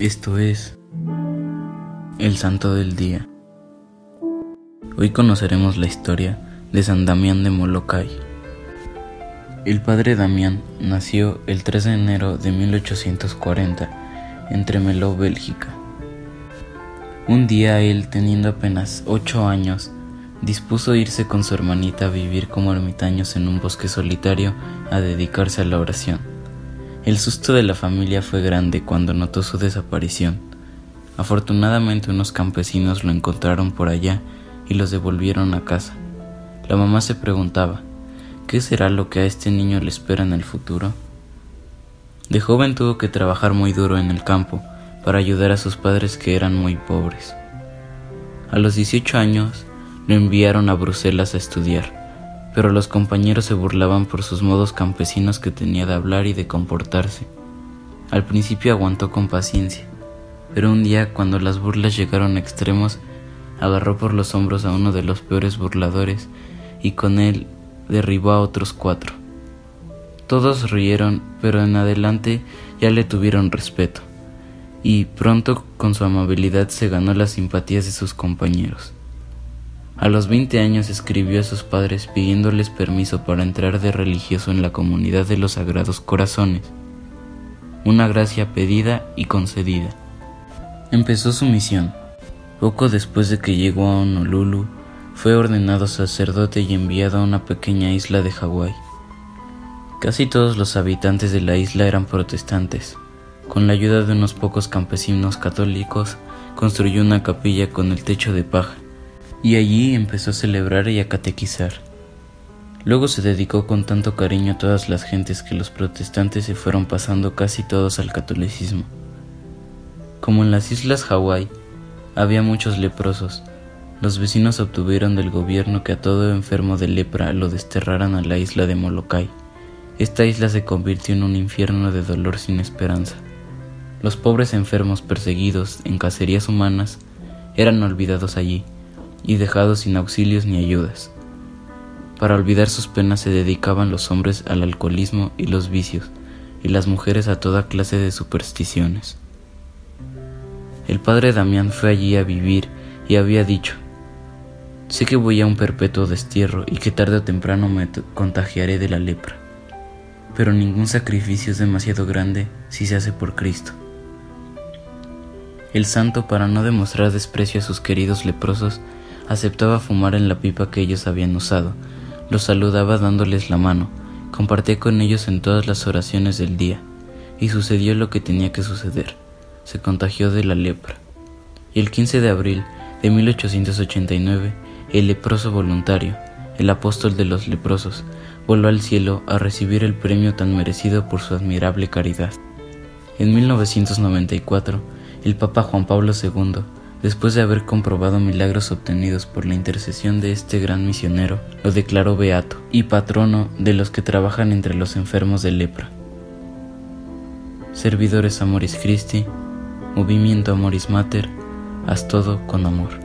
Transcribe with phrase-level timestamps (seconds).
[0.00, 0.76] Esto es
[2.18, 3.28] el Santo del Día.
[4.96, 6.36] Hoy conoceremos la historia
[6.72, 8.10] de San Damián de Molokai.
[9.64, 15.68] El padre Damián nació el 3 de enero de 1840 en Tremelo, Bélgica.
[17.28, 19.92] Un día él, teniendo apenas 8 años,
[20.42, 24.54] dispuso irse con su hermanita a vivir como ermitaños en un bosque solitario
[24.90, 26.33] a dedicarse a la oración.
[27.04, 30.40] El susto de la familia fue grande cuando notó su desaparición.
[31.18, 34.22] Afortunadamente unos campesinos lo encontraron por allá
[34.70, 35.92] y los devolvieron a casa.
[36.66, 37.82] La mamá se preguntaba,
[38.46, 40.94] ¿qué será lo que a este niño le espera en el futuro?
[42.30, 44.62] De joven tuvo que trabajar muy duro en el campo
[45.04, 47.34] para ayudar a sus padres que eran muy pobres.
[48.50, 49.66] A los 18 años
[50.08, 52.03] lo enviaron a Bruselas a estudiar
[52.54, 56.46] pero los compañeros se burlaban por sus modos campesinos que tenía de hablar y de
[56.46, 57.26] comportarse.
[58.10, 59.84] Al principio aguantó con paciencia,
[60.54, 63.00] pero un día cuando las burlas llegaron a extremos,
[63.60, 66.28] agarró por los hombros a uno de los peores burladores
[66.80, 67.46] y con él
[67.88, 69.14] derribó a otros cuatro.
[70.28, 72.40] Todos rieron, pero en adelante
[72.80, 74.00] ya le tuvieron respeto,
[74.82, 78.92] y pronto con su amabilidad se ganó las simpatías de sus compañeros.
[79.96, 84.60] A los 20 años escribió a sus padres pidiéndoles permiso para entrar de religioso en
[84.60, 86.62] la comunidad de los Sagrados Corazones,
[87.84, 89.90] una gracia pedida y concedida.
[90.90, 91.94] Empezó su misión.
[92.58, 94.66] Poco después de que llegó a Honolulu,
[95.14, 98.74] fue ordenado sacerdote y enviado a una pequeña isla de Hawái.
[100.00, 102.96] Casi todos los habitantes de la isla eran protestantes.
[103.46, 106.16] Con la ayuda de unos pocos campesinos católicos,
[106.56, 108.74] construyó una capilla con el techo de paja
[109.44, 111.74] y allí empezó a celebrar y a catequizar.
[112.86, 116.86] Luego se dedicó con tanto cariño a todas las gentes que los protestantes se fueron
[116.86, 118.84] pasando casi todos al catolicismo.
[120.22, 121.48] Como en las islas Hawái
[122.14, 123.42] había muchos leprosos,
[124.00, 128.38] los vecinos obtuvieron del gobierno que a todo enfermo de lepra lo desterraran a la
[128.38, 129.28] isla de Molokai.
[129.98, 133.16] Esta isla se convirtió en un infierno de dolor sin esperanza.
[134.00, 136.98] Los pobres enfermos perseguidos en cacerías humanas
[137.56, 138.64] eran olvidados allí
[139.24, 141.10] y dejados sin auxilios ni ayudas.
[142.18, 146.10] Para olvidar sus penas se dedicaban los hombres al alcoholismo y los vicios,
[146.62, 149.16] y las mujeres a toda clase de supersticiones.
[150.86, 152.68] El padre Damián fue allí a vivir
[153.08, 153.74] y había dicho,
[154.88, 158.88] sé que voy a un perpetuo destierro y que tarde o temprano me contagiaré de
[158.88, 159.36] la lepra,
[160.36, 163.72] pero ningún sacrificio es demasiado grande si se hace por Cristo.
[165.72, 168.80] El santo, para no demostrar desprecio a sus queridos leprosos,
[169.28, 171.72] aceptaba fumar en la pipa que ellos habían usado,
[172.30, 173.90] los saludaba dándoles la mano,
[174.30, 176.80] compartía con ellos en todas las oraciones del día,
[177.38, 179.14] y sucedió lo que tenía que suceder,
[179.64, 180.96] se contagió de la lepra.
[181.72, 182.64] Y el 15 de abril
[183.02, 184.52] de 1889,
[184.92, 186.16] el leproso voluntario,
[186.58, 188.04] el apóstol de los leprosos,
[188.46, 192.32] voló al cielo a recibir el premio tan merecido por su admirable caridad.
[193.18, 194.80] En 1994,
[195.24, 196.62] el Papa Juan Pablo II
[197.04, 202.16] después de haber comprobado milagros obtenidos por la intercesión de este gran misionero, lo declaró
[202.16, 205.90] beato y patrono de los que trabajan entre los enfermos de lepra.
[207.74, 209.26] Servidores Amoris Christi,
[209.94, 211.28] Movimiento Amoris Mater,
[211.86, 213.03] haz todo con amor.